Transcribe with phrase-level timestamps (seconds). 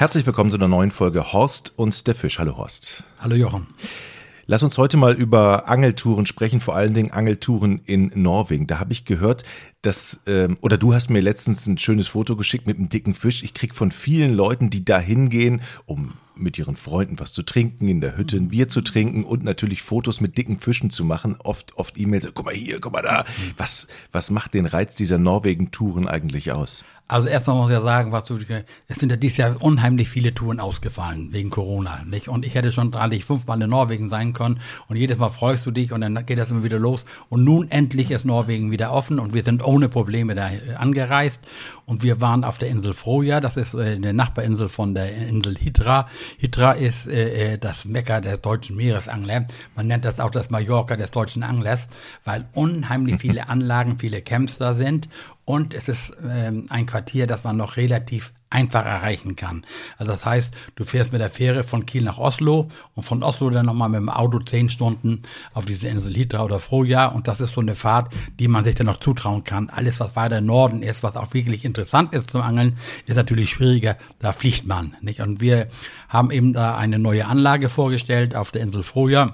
[0.00, 2.38] Herzlich willkommen zu einer neuen Folge Horst und der Fisch.
[2.38, 3.04] Hallo Horst.
[3.18, 3.66] Hallo Jochen.
[4.46, 8.66] Lass uns heute mal über Angeltouren sprechen, vor allen Dingen Angeltouren in Norwegen.
[8.66, 9.44] Da habe ich gehört,
[9.82, 13.42] dass, ähm, oder du hast mir letztens ein schönes Foto geschickt mit einem dicken Fisch.
[13.42, 17.86] Ich krieg von vielen Leuten, die da hingehen, um mit ihren Freunden was zu trinken,
[17.86, 21.36] in der Hütte ein Bier zu trinken und natürlich Fotos mit dicken Fischen zu machen.
[21.44, 23.26] Oft, oft E-Mails, guck mal hier, guck mal da.
[23.58, 26.84] Was, was macht den Reiz dieser Norwegen-Touren eigentlich aus?
[27.10, 28.38] Also erstmal muss ich ja sagen, was du,
[28.86, 32.28] es sind ja dieses Jahr unheimlich viele Touren ausgefallen wegen Corona, nicht?
[32.28, 35.72] Und ich hätte schon eigentlich fünfmal in Norwegen sein können und jedes Mal freust du
[35.72, 39.18] dich und dann geht das immer wieder los und nun endlich ist Norwegen wieder offen
[39.18, 41.40] und wir sind ohne Probleme da angereist
[41.84, 45.58] und wir waren auf der Insel Froja, das ist äh, eine Nachbarinsel von der Insel
[45.58, 46.06] Hitra.
[46.38, 49.48] Hitra ist äh, äh, das Mekka der deutschen Meeresangler.
[49.74, 51.88] Man nennt das auch das Mallorca des deutschen Anglers,
[52.24, 55.08] weil unheimlich viele Anlagen, viele Camps da sind
[55.44, 59.64] und es ist ähm, ein Quartier, das man noch relativ einfach erreichen kann.
[59.96, 63.48] Also das heißt, du fährst mit der Fähre von Kiel nach Oslo und von Oslo
[63.50, 65.22] dann nochmal mit dem Auto zehn Stunden
[65.54, 68.74] auf diese Insel Hitra oder Froja und das ist so eine Fahrt, die man sich
[68.74, 69.70] dann noch zutrauen kann.
[69.70, 73.96] Alles, was weiter Norden ist, was auch wirklich interessant ist zum Angeln, ist natürlich schwieriger.
[74.18, 75.20] Da fliegt man, nicht?
[75.20, 75.68] Und wir
[76.08, 79.32] haben eben da eine neue Anlage vorgestellt auf der Insel Froja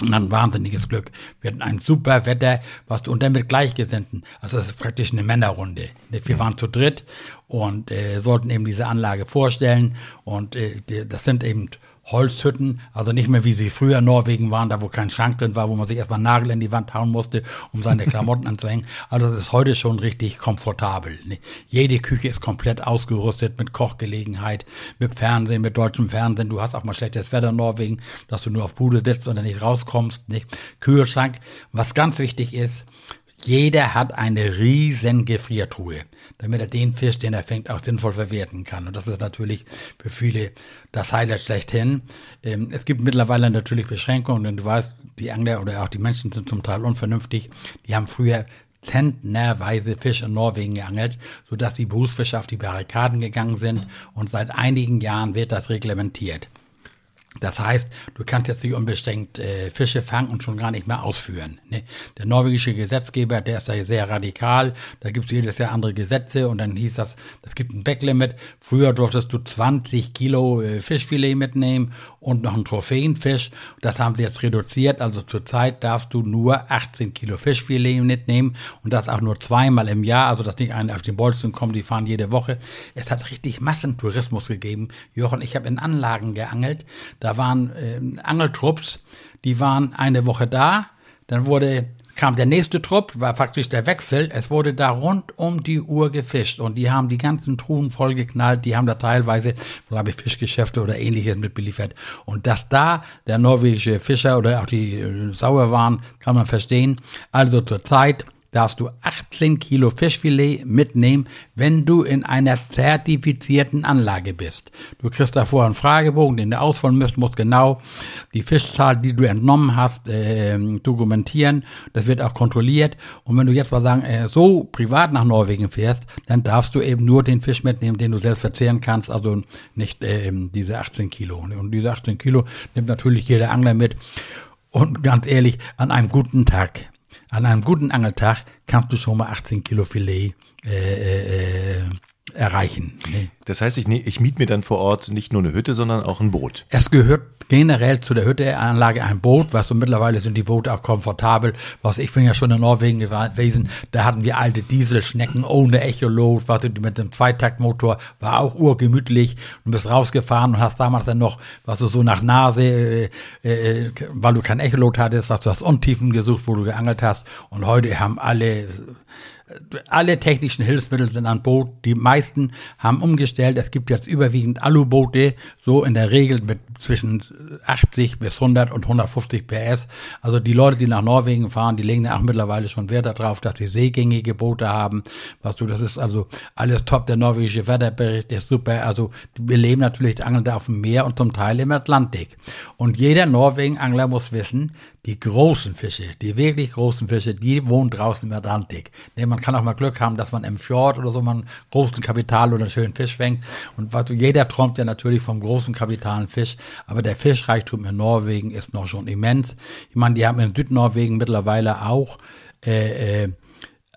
[0.00, 1.10] und dann wahnsinniges Glück.
[1.40, 4.24] Wir hatten ein super Wetter, was du, und dann mit Gleichgesinnten.
[4.40, 5.88] Also das ist praktisch eine Männerrunde.
[6.10, 7.04] Wir waren zu dritt
[7.48, 9.96] und äh, sollten eben diese Anlage vorstellen.
[10.24, 11.70] Und äh, das sind eben
[12.06, 15.56] Holzhütten, also nicht mehr wie sie früher in Norwegen waren, da wo kein Schrank drin
[15.56, 18.86] war, wo man sich erstmal Nagel in die Wand hauen musste, um seine Klamotten anzuhängen.
[19.10, 21.18] Also das ist heute schon richtig komfortabel.
[21.24, 21.38] Ne?
[21.68, 24.64] Jede Küche ist komplett ausgerüstet mit Kochgelegenheit,
[24.98, 26.48] mit Fernsehen, mit deutschem Fernsehen.
[26.48, 29.36] Du hast auch mal schlechtes Wetter in Norwegen, dass du nur auf Bude sitzt und
[29.36, 30.28] dann nicht rauskommst.
[30.28, 30.46] Nicht?
[30.80, 31.36] Kühlschrank.
[31.72, 32.84] Was ganz wichtig ist,
[33.44, 36.00] jeder hat eine riesen Gefriertruhe,
[36.38, 38.86] damit er den Fisch, den er fängt, auch sinnvoll verwerten kann.
[38.86, 39.64] Und das ist natürlich
[40.00, 40.52] für viele
[40.90, 42.02] das Highlight schlechthin.
[42.42, 46.32] Ähm, es gibt mittlerweile natürlich Beschränkungen, denn du weißt, die Angler oder auch die Menschen
[46.32, 47.50] sind zum Teil unvernünftig.
[47.86, 48.46] Die haben früher
[48.82, 51.18] zentnerweise Fisch in Norwegen geangelt,
[51.48, 56.48] sodass die Berufsfischer auf die Barrikaden gegangen sind und seit einigen Jahren wird das reglementiert.
[57.40, 61.02] Das heißt, du kannst jetzt nicht unbeschränkt äh, Fische fangen und schon gar nicht mehr
[61.02, 61.60] ausführen.
[61.68, 61.82] Ne?
[62.18, 64.74] Der norwegische Gesetzgeber, der ist da sehr radikal.
[65.00, 68.36] Da gibt es jedes Jahr andere Gesetze und dann hieß das, das gibt ein Backlimit.
[68.60, 73.50] Früher durftest du 20 Kilo äh, Fischfilet mitnehmen und noch einen Trophäenfisch.
[73.80, 75.00] Das haben sie jetzt reduziert.
[75.00, 80.04] Also zurzeit darfst du nur 18 Kilo Fischfilet mitnehmen und das auch nur zweimal im
[80.04, 80.28] Jahr.
[80.28, 82.58] Also dass nicht einer auf den Bolzen kommt, die fahren jede Woche.
[82.94, 84.88] Es hat richtig Massentourismus gegeben.
[85.14, 86.84] Jochen, ich habe in Anlagen geangelt.
[87.20, 89.00] Da waren äh, Angeltrupps,
[89.44, 90.86] die waren eine Woche da,
[91.26, 94.30] dann wurde kam der nächste Trupp, war praktisch der Wechsel.
[94.32, 98.64] Es wurde da rund um die Uhr gefischt und die haben die ganzen Truhen vollgeknallt.
[98.64, 99.54] Die haben da teilweise,
[99.88, 101.94] glaube ich, Fischgeschäfte oder ähnliches mitbeliefert.
[102.24, 106.96] Und dass da der norwegische Fischer oder auch die äh, sauer waren, kann man verstehen.
[107.30, 108.24] Also zur Zeit
[108.56, 114.70] darfst du 18 Kilo Fischfilet mitnehmen, wenn du in einer zertifizierten Anlage bist.
[114.98, 117.82] Du kriegst davor einen Fragebogen, den du ausfüllen musst, musst genau
[118.32, 121.64] die Fischzahl, die du entnommen hast, äh, dokumentieren.
[121.92, 122.96] Das wird auch kontrolliert.
[123.24, 126.80] Und wenn du jetzt mal sagen, äh, so privat nach Norwegen fährst, dann darfst du
[126.80, 129.42] eben nur den Fisch mitnehmen, den du selbst verzehren kannst, also
[129.74, 131.36] nicht äh, diese 18 Kilo.
[131.36, 133.96] Und diese 18 Kilo nimmt natürlich jeder Angler mit.
[134.70, 136.90] Und ganz ehrlich, an einem guten Tag
[137.30, 141.84] an einem guten Angeltag kannst du schon mal 18 Kilo Filet äh, äh, äh
[142.36, 142.98] erreichen.
[143.44, 146.20] Das heißt, ich, ich miete mir dann vor Ort nicht nur eine Hütte, sondern auch
[146.20, 146.66] ein Boot.
[146.68, 150.82] Es gehört generell zu der Hütteanlage ein Boot, was so mittlerweile sind die Boote auch
[150.82, 151.52] komfortabel.
[151.82, 156.48] Was ich bin ja schon in Norwegen gewesen, da hatten wir alte Dieselschnecken ohne Echolot,
[156.48, 161.18] was du mit dem Zweitaktmotor war auch urgemütlich und bist rausgefahren und hast damals dann
[161.18, 163.10] noch, was du so nach Nase, äh,
[163.42, 167.26] äh, weil du kein Echolot hattest, was du hast Untiefen gesucht, wo du geangelt hast
[167.50, 168.66] und heute haben alle
[169.88, 171.68] alle technischen Hilfsmittel sind an Boot.
[171.84, 173.58] Die meisten haben umgestellt.
[173.58, 177.22] Es gibt jetzt überwiegend Aluboote, so in der Regel mit zwischen
[177.66, 179.88] 80 bis 100 und 150 PS.
[180.20, 183.40] Also die Leute, die nach Norwegen fahren, die legen ja auch mittlerweile schon Wert darauf,
[183.40, 185.02] dass sie seegängige Boote haben.
[185.42, 187.06] Was du, das ist also alles top.
[187.06, 188.84] Der norwegische Wetterbericht ist super.
[188.84, 192.36] Also wir leben natürlich, angeln da auf dem Meer und zum Teil im Atlantik.
[192.76, 194.72] Und jeder Norwegen-Angler muss wissen,
[195.06, 198.90] die großen Fische, die wirklich großen Fische, die wohnen draußen im Atlantik.
[199.14, 201.48] Nee, man kann auch mal Glück haben, dass man im Fjord oder so mal einen
[201.70, 203.44] großen Kapital oder einen schönen Fisch fängt.
[203.76, 206.56] Und was, jeder träumt ja natürlich vom großen kapitalen Fisch.
[206.86, 209.56] Aber der Fischreichtum in Norwegen ist noch schon immens.
[209.90, 212.18] Ich meine, die haben in Südnorwegen mittlerweile auch
[212.64, 213.28] äh, äh,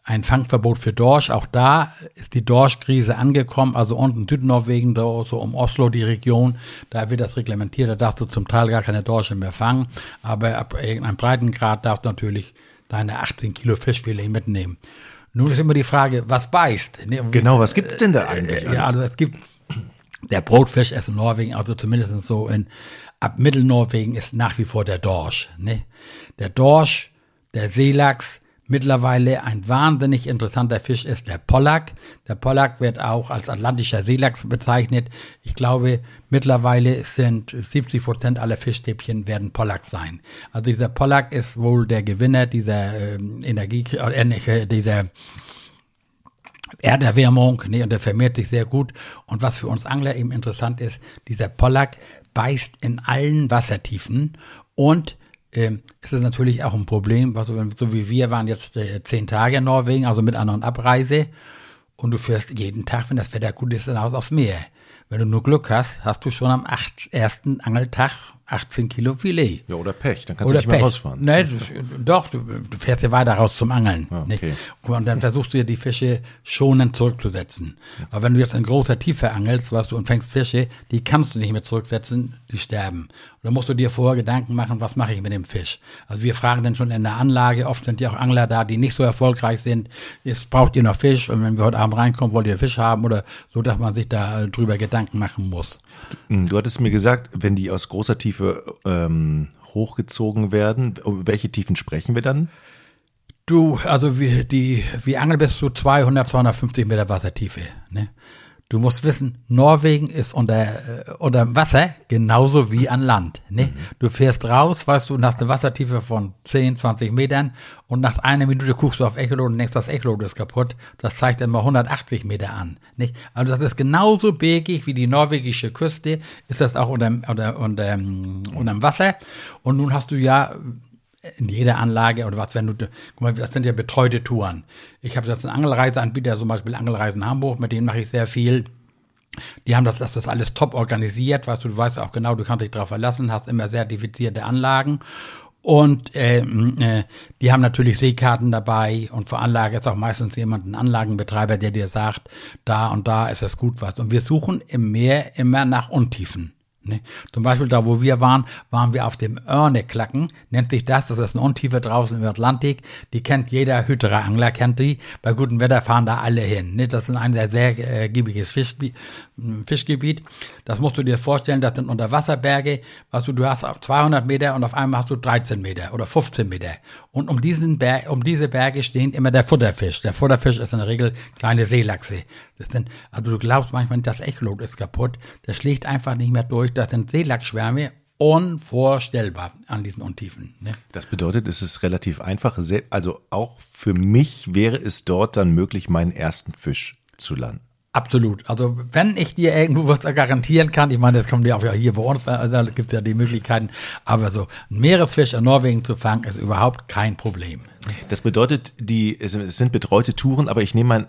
[0.09, 1.29] ein Fangverbot für Dorsch.
[1.29, 6.57] Auch da ist die Dorschkrise angekommen, also unten Südnorwegen, da so um Oslo die Region,
[6.89, 9.87] da wird das reglementiert, da darfst du zum Teil gar keine Dorsche mehr fangen,
[10.23, 12.55] aber ab irgendeinem Breitengrad darfst du natürlich
[12.87, 14.77] deine 18 Kilo Fischfilet mitnehmen.
[15.33, 17.05] Nun ist immer die Frage, was beißt?
[17.07, 18.63] Ne, genau, was gibt's denn da eigentlich?
[18.63, 19.37] Ja, also es gibt
[20.23, 22.67] der Brotfisch ist in Norwegen, also zumindest so in
[23.19, 25.49] ab Mittelnorwegen ist nach wie vor der Dorsch.
[25.57, 25.83] Ne?
[26.39, 27.11] Der Dorsch,
[27.53, 28.39] der Seelachs,
[28.69, 31.93] mittlerweile ein wahnsinnig interessanter Fisch ist der Pollack.
[32.27, 35.09] Der Pollack wird auch als atlantischer Seelachs bezeichnet.
[35.41, 35.99] Ich glaube,
[36.29, 40.21] mittlerweile sind 70 Prozent aller Fischstäbchen werden Pollack sein.
[40.51, 45.05] Also dieser Pollack ist wohl der Gewinner dieser äh, Energie, äh, dieser
[46.81, 48.93] Erderwärmung, ne, und der vermehrt sich sehr gut.
[49.25, 51.97] Und was für uns Angler eben interessant ist, dieser Pollack
[52.33, 54.37] beißt in allen Wassertiefen
[54.75, 55.17] und
[55.51, 59.25] ähm, es ist natürlich auch ein Problem, was, so wie wir waren jetzt äh, zehn
[59.25, 61.27] Tage in Norwegen, also mit An- Abreise.
[61.95, 64.59] Und du fährst jeden Tag, wenn das Wetter gut ist, dann aus aufs Meer.
[65.09, 68.11] Wenn du nur Glück hast, hast du schon am acht, ersten Angeltag
[68.49, 69.63] 18 Kilo Filet.
[69.67, 70.77] Ja, oder Pech, dann kannst oder du nicht Pech.
[70.77, 71.19] mehr rausfahren.
[71.21, 71.61] Nein,
[72.03, 74.07] doch, du, du, fährst ja weiter raus zum Angeln.
[74.09, 74.53] Ah, okay.
[74.81, 77.77] Und dann versuchst du ja die Fische schonend zurückzusetzen.
[78.09, 81.35] Aber wenn du jetzt in großer Tiefe angelst, was du und fängst Fische, die kannst
[81.35, 83.09] du nicht mehr zurücksetzen, die sterben.
[83.41, 85.79] Und dann musst du dir vorher Gedanken machen, was mache ich mit dem Fisch?
[86.07, 88.75] Also wir fragen dann schon in der Anlage, oft sind ja auch Angler da, die
[88.75, 89.87] nicht so erfolgreich sind,
[90.25, 93.05] jetzt braucht ihr noch Fisch und wenn wir heute Abend reinkommen, wollt ihr Fisch haben
[93.05, 95.79] oder so, dass man sich da drüber Gedanken machen muss.
[96.27, 102.15] Du hattest mir gesagt, wenn die aus großer Tiefe ähm, hochgezogen werden, welche Tiefen sprechen
[102.15, 102.49] wir dann?
[103.45, 107.61] Du, also wir, die, wir angeln bis zu 200, 250 Meter Wassertiefe.
[107.89, 108.09] Ne?
[108.69, 113.41] Du musst wissen, Norwegen ist unter, äh, unter Wasser genauso wie an Land.
[113.49, 113.63] Ne?
[113.63, 113.71] Mhm.
[113.97, 117.55] Du fährst raus, weißt du, und hast eine Wassertiefe von 10, 20 Metern
[117.87, 120.75] und nach einer Minute guckst du auf Echolot und denkst, das Echolot ist kaputt.
[120.99, 122.77] Das zeigt immer 180 Meter an.
[122.95, 123.15] Nicht?
[123.33, 127.93] Also das ist genauso bergig wie die norwegische Küste, ist das auch unter, unter, unter,
[127.95, 129.15] unterm Wasser.
[129.63, 130.53] Und nun hast du ja
[131.37, 134.63] in jeder Anlage oder was, wenn du, guck mal, das sind ja betreute Touren.
[135.01, 138.65] Ich habe jetzt einen Angelreiseanbieter, zum Beispiel Angelreisen Hamburg, mit denen mache ich sehr viel.
[139.67, 142.43] Die haben das, das ist alles top organisiert, weißt du, du weißt auch genau, du
[142.43, 144.99] kannst dich darauf verlassen, hast immer zertifizierte Anlagen.
[145.61, 147.03] Und äh, äh,
[147.41, 151.71] die haben natürlich Seekarten dabei und vor Anlage ist auch meistens jemand, ein Anlagenbetreiber, der
[151.71, 152.29] dir sagt,
[152.63, 153.99] da und da ist es gut was.
[153.99, 156.53] Und wir suchen im Meer immer nach Untiefen.
[156.83, 157.01] Ne?
[157.33, 161.19] Zum Beispiel da, wo wir waren, waren wir auf dem Örneklacken, nennt sich das, das
[161.19, 162.81] ist eine Untiefe draußen im Atlantik,
[163.13, 166.75] die kennt jeder Hydra-Angler, kennt die, bei gutem Wetter fahren da alle hin.
[166.75, 166.87] Ne?
[166.87, 168.95] Das ist ein sehr, sehr äh, giebiges Fischgebiet,
[169.65, 170.23] Fischgebiet.
[170.65, 172.81] Das musst du dir vorstellen, das sind Unterwasserberge,
[173.11, 176.05] was du, du hast auf 200 Meter und auf einmal hast du 13 Meter oder
[176.05, 176.71] 15 Meter.
[177.11, 180.01] Und um diesen Berg, um diese Berge stehen immer der Futterfisch.
[180.01, 182.23] Der Futterfisch ist in der Regel kleine Seelachse.
[182.57, 185.17] Das sind, also du glaubst manchmal, das Echolot ist kaputt.
[185.47, 186.73] Der schlägt einfach nicht mehr durch.
[186.73, 190.53] Das sind Seelachsschwärme unvorstellbar an diesen Untiefen.
[190.59, 190.73] Ne?
[190.91, 192.59] Das bedeutet, es ist relativ einfach.
[192.89, 197.61] Also auch für mich wäre es dort dann möglich, meinen ersten Fisch zu landen.
[197.91, 198.47] Absolut.
[198.47, 201.71] Also wenn ich dir irgendwo was garantieren kann, ich meine, das kommen die auch ja
[201.71, 203.69] hier bei uns, also da gibt es ja die Möglichkeiten,
[204.05, 207.61] aber so ein Meeresfisch in Norwegen zu fangen, ist überhaupt kein Problem.
[208.09, 211.07] Das bedeutet, die, es sind betreute Touren, aber ich nehme mal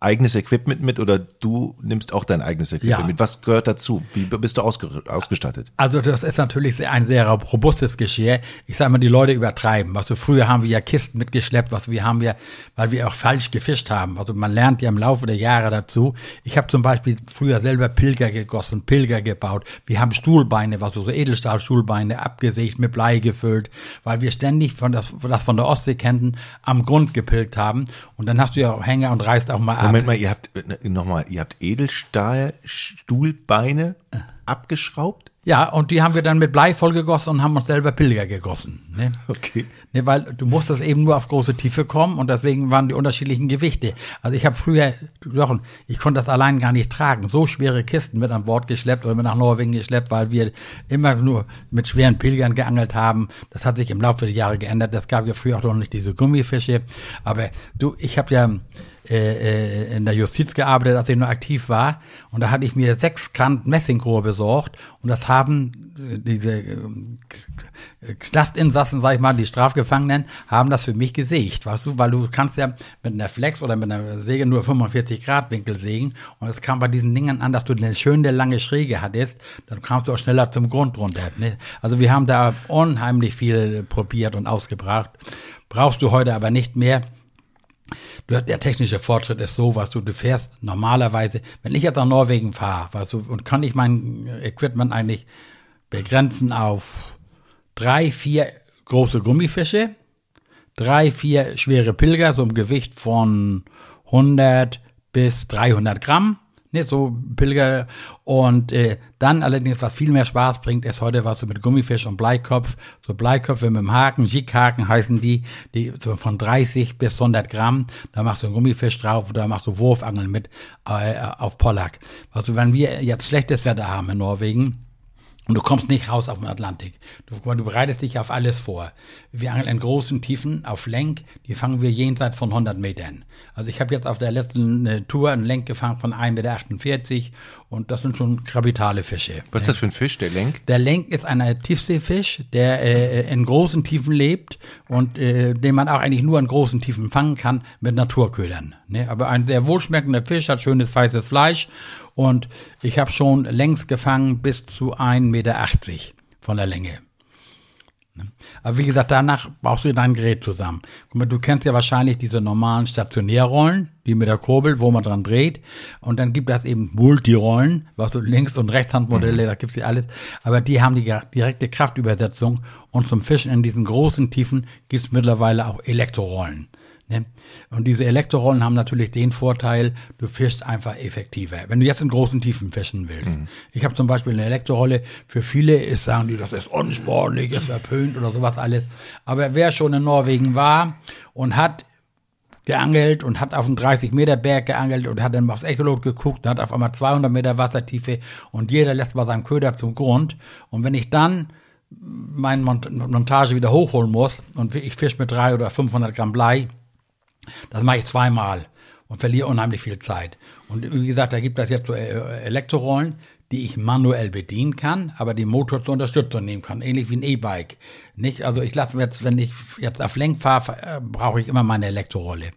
[0.00, 3.06] eigenes Equipment mit oder du nimmst auch dein eigenes Equipment ja.
[3.06, 3.18] mit?
[3.18, 4.02] Was gehört dazu?
[4.14, 5.72] Wie bist du ausgestattet?
[5.76, 8.40] Also das ist natürlich ein sehr robustes Geschirr.
[8.66, 9.94] Ich sage mal, die Leute übertreiben.
[9.94, 12.34] Also früher haben wir ja Kisten mitgeschleppt, was wir haben ja,
[12.76, 14.18] weil wir auch falsch gefischt haben.
[14.18, 16.14] Also man lernt ja im Laufe der Jahre dazu.
[16.44, 19.64] Ich habe zum Beispiel früher selber Pilger gegossen, Pilger gebaut.
[19.84, 23.68] Wir haben Stuhlbeine, was so Edelstahlstuhlbeine abgesägt, mit Blei gefüllt,
[24.02, 27.84] weil wir ständig von das, das von der Ostsee kennen, am Grund gepilgt haben.
[28.16, 29.89] Und dann hast du ja auch Hänger und reißt auch mal ab.
[29.92, 33.96] Moment mal, ihr habt äh, nochmal, ihr habt Edelstahlstuhlbeine
[34.46, 35.30] abgeschraubt?
[35.44, 38.89] Ja, und die haben wir dann mit Blei vollgegossen und haben uns selber Pilger gegossen.
[38.96, 39.12] Ne?
[39.28, 39.66] Okay.
[39.92, 43.46] Ne, weil du musstest eben nur auf große Tiefe kommen und deswegen waren die unterschiedlichen
[43.46, 43.94] Gewichte.
[44.20, 44.94] Also ich habe früher,
[45.32, 47.28] Jochen, ich konnte das allein gar nicht tragen.
[47.28, 50.50] So schwere Kisten mit an Bord geschleppt oder mit nach Norwegen geschleppt, weil wir
[50.88, 53.28] immer nur mit schweren Pilgern geangelt haben.
[53.50, 54.92] Das hat sich im Laufe der Jahre geändert.
[54.92, 56.82] Das gab ja früher auch noch nicht diese Gummifische.
[57.22, 58.50] Aber du, ich habe ja
[59.10, 62.00] äh, äh, in der Justiz gearbeitet, als ich noch aktiv war.
[62.30, 64.78] Und da hatte ich mir sechs Kant Messingrohr besorgt.
[65.02, 66.78] Und das haben äh, diese äh,
[68.00, 72.28] Knastinsassen, sag ich mal, die Strafgefangenen, haben das für mich gesägt, weißt du, weil du
[72.30, 72.68] kannst ja
[73.02, 76.14] mit einer Flex oder mit einer Säge nur 45 Grad Winkel sägen.
[76.38, 79.82] Und es kam bei diesen Dingen an, dass du eine schöne lange Schräge hattest, dann
[79.82, 81.30] kamst du auch schneller zum Grund runter.
[81.36, 81.58] Ne?
[81.82, 85.10] Also wir haben da unheimlich viel probiert und ausgebracht.
[85.68, 87.02] Brauchst du heute aber nicht mehr.
[88.28, 92.54] der technische Fortschritt ist so, was du, du fährst normalerweise, wenn ich jetzt nach Norwegen
[92.54, 95.26] fahre, weißt du, und kann ich mein Equipment eigentlich
[95.90, 97.18] begrenzen auf
[97.80, 98.52] drei, vier
[98.84, 99.94] große Gummifische,
[100.76, 103.64] drei, vier schwere Pilger, so im Gewicht von
[104.06, 104.80] 100
[105.12, 106.38] bis 300 Gramm
[106.72, 107.88] Ne, so Pilger.
[108.22, 112.06] Und äh, dann allerdings, was viel mehr Spaß bringt, ist heute was so mit Gummifisch
[112.06, 112.76] und Bleikopf.
[113.04, 115.42] So Bleiköpfe mit dem Haken, Jighaken heißen die,
[115.74, 117.88] die so von 30 bis 100 Gramm.
[118.12, 120.48] Da machst du einen Gummifisch drauf oder machst du Wurfangeln mit
[120.88, 121.98] äh, auf Pollack.
[122.30, 124.86] Also wenn wir jetzt schlechtes Wetter haben in Norwegen,
[125.50, 126.92] und du kommst nicht raus auf den Atlantik.
[127.26, 128.92] Du, du bereitest dich auf alles vor.
[129.32, 133.24] Wir angeln in großen Tiefen auf Lenk, die fangen wir jenseits von 100 Metern.
[133.52, 137.30] Also ich habe jetzt auf der letzten äh, Tour einen Lenk gefangen von 1,48 Meter
[137.68, 139.42] und das sind schon grabitale Fische.
[139.50, 140.64] Was ist das für ein Fisch, der Lenk?
[140.66, 145.88] Der Lenk ist ein Tiefseefisch, der äh, in großen Tiefen lebt und äh, den man
[145.88, 148.76] auch eigentlich nur in großen Tiefen fangen kann mit Naturködern.
[148.86, 149.10] Ne?
[149.10, 151.66] Aber ein sehr wohlschmeckender Fisch, hat schönes weißes Fleisch
[152.20, 152.48] und
[152.82, 155.56] ich habe schon längst gefangen bis zu 1,80 Meter
[156.42, 156.98] von der Länge.
[158.62, 160.82] Aber wie gesagt, danach baust du dein Gerät zusammen.
[161.14, 165.60] Du kennst ja wahrscheinlich diese normalen Stationärrollen, die mit der Kurbel, wo man dran dreht.
[166.02, 169.46] Und dann gibt es eben Multirollen, was du Links- und Rechtshandmodelle, mhm.
[169.46, 170.04] da gibt's ja alles.
[170.42, 172.60] Aber die haben die direkte Kraftübersetzung.
[172.90, 176.68] Und zum Fischen in diesen großen Tiefen gibt's mittlerweile auch Elektrorollen.
[177.10, 177.24] Ne?
[177.70, 181.58] Und diese Elektrorollen haben natürlich den Vorteil, du fischst einfach effektiver.
[181.68, 183.40] Wenn du jetzt in großen Tiefen fischen willst.
[183.40, 183.48] Mhm.
[183.72, 187.66] Ich habe zum Beispiel eine Elektrorolle, für viele ist, sagen die, das ist unsportlich, ist
[187.66, 188.86] verpönt oder sowas alles.
[189.24, 190.98] Aber wer schon in Norwegen war
[191.34, 191.84] und hat
[192.64, 196.46] geangelt und hat auf einen 30 Meter Berg geangelt und hat dann aufs Echolot geguckt
[196.46, 198.20] und hat auf einmal 200 Meter Wassertiefe
[198.52, 200.36] und jeder lässt mal seinen Köder zum Grund.
[200.70, 201.48] Und wenn ich dann
[201.90, 206.68] meine Montage wieder hochholen muss und ich fisch mit drei oder 500 Gramm Blei,
[207.70, 208.66] das mache ich zweimal
[209.08, 210.38] und verliere unheimlich viel Zeit.
[210.68, 213.16] Und wie gesagt, da gibt es jetzt so äh, Elektrorollen,
[213.52, 217.22] die ich manuell bedienen kann, aber die Motor zur Unterstützung nehmen kann, ähnlich wie ein
[217.24, 217.78] E-Bike.
[218.14, 221.64] Nicht, also ich lasse jetzt, wenn ich jetzt auf Lenk fahre, äh, brauche ich immer
[221.64, 222.52] meine Elektrorolle.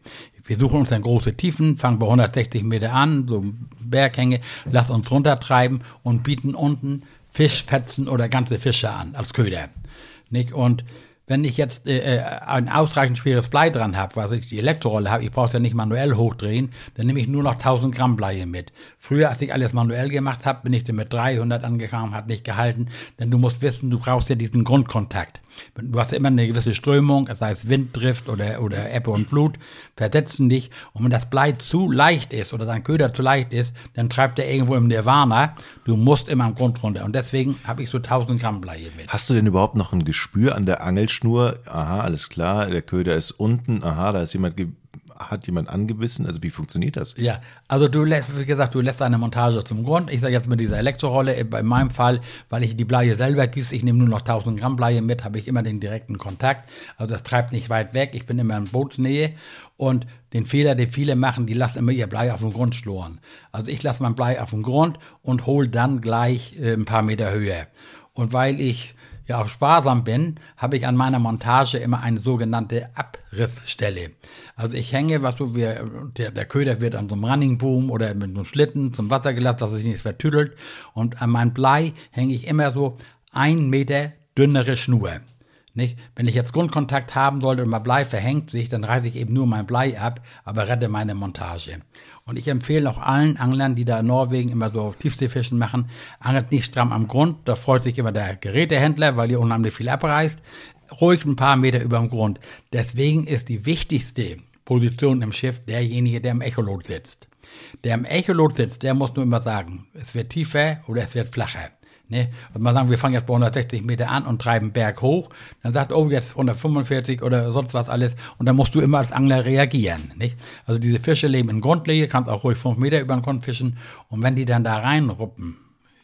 [0.45, 3.43] Wir suchen uns dann große Tiefen, fangen bei 160 Meter an, so
[3.79, 9.69] Berghänge, lassen uns runtertreiben und bieten unten Fischfetzen oder ganze Fische an als Köder.
[10.29, 10.53] Nicht?
[10.53, 10.83] Und
[11.25, 15.09] wenn ich jetzt äh, äh, ein ausreichend schweres Blei dran habe, was ich die Elektrorolle
[15.09, 18.17] habe, ich brauche es ja nicht manuell hochdrehen, dann nehme ich nur noch 1000 Gramm
[18.17, 18.73] Blei mit.
[18.97, 22.43] Früher, als ich alles manuell gemacht habe, bin ich dann mit 300 angekommen, hat nicht
[22.43, 22.87] gehalten,
[23.19, 25.41] denn du musst wissen, du brauchst ja diesen Grundkontakt.
[25.75, 29.57] Du hast ja immer eine gewisse Strömung, sei es Winddrift oder, oder Ebbe und Flut,
[29.95, 30.71] versetzen dich.
[30.93, 34.39] Und wenn das Blei zu leicht ist oder dein Köder zu leicht ist, dann treibt
[34.39, 35.55] er irgendwo im Nirvana.
[35.85, 37.05] Du musst immer am Grund runter.
[37.05, 39.07] Und deswegen habe ich so 1000 Gramm Blei mit.
[39.07, 40.81] Hast du denn überhaupt noch ein Gespür an der
[41.23, 41.59] Angelschnur?
[41.65, 43.83] Aha, alles klar, der Köder ist unten.
[43.83, 44.55] Aha, da ist jemand
[45.15, 46.25] hat jemand angebissen?
[46.25, 47.13] Also wie funktioniert das?
[47.17, 50.11] Ja, also du lässt, wie gesagt, du lässt eine Montage zum Grund.
[50.11, 53.75] Ich sage jetzt mit dieser Elektrorolle, in meinem Fall, weil ich die Bleie selber gieße,
[53.75, 56.69] ich nehme nur noch 1000 Gramm Bleie mit, habe ich immer den direkten Kontakt.
[56.97, 59.33] Also das treibt nicht weit weg, ich bin immer in Bootsnähe.
[59.77, 63.19] Und den Fehler, den viele machen, die lassen immer ihr Blei auf dem Grund schloren.
[63.51, 67.03] Also ich lasse mein Blei auf dem Grund und hole dann gleich äh, ein paar
[67.03, 67.67] Meter höher.
[68.13, 68.95] Und weil ich
[69.27, 74.11] ja auch sparsam bin, habe ich an meiner Montage immer eine sogenannte Abrissstelle.
[74.55, 75.85] Also ich hänge, was du, wir,
[76.17, 79.33] der, der Köder wird an so einem Running Boom oder mit einem Schlitten zum Wasser
[79.33, 80.55] gelassen, dass es sich nicht vertüdelt.
[80.93, 82.97] Und an meinem Blei hänge ich immer so
[83.31, 85.21] ein Meter dünnere Schnur.
[85.75, 85.97] Nicht?
[86.15, 89.33] Wenn ich jetzt Grundkontakt haben sollte und mein Blei verhängt sich, dann reiße ich eben
[89.33, 91.79] nur mein Blei ab, aber rette meine Montage.
[92.25, 95.89] Und ich empfehle auch allen Anglern, die da in Norwegen immer so Tiefseefischen machen,
[96.19, 97.37] angelt nicht stramm am Grund.
[97.45, 100.39] Da freut sich immer der Gerätehändler, weil ihr unheimlich viel abreißt.
[101.01, 102.39] Ruhig ein paar Meter über dem Grund.
[102.71, 107.27] Deswegen ist die wichtigste Position im Schiff derjenige, der im Echolot sitzt.
[107.83, 111.29] Der im Echolot sitzt, der muss nur immer sagen, es wird tiefer oder es wird
[111.29, 111.71] flacher.
[112.09, 112.29] Ne?
[112.53, 115.29] Und mal sagen, wir fangen jetzt bei 160 Meter an und treiben Berg hoch.
[115.61, 118.15] Dann sagt, oh, jetzt 145 oder sonst was alles.
[118.37, 120.11] Und dann musst du immer als Angler reagieren.
[120.15, 120.37] Nicht?
[120.65, 123.77] Also diese Fische leben in Grundlege, kannst auch ruhig fünf Meter über den Grund fischen.
[124.09, 125.57] Und wenn die dann da reinruppen,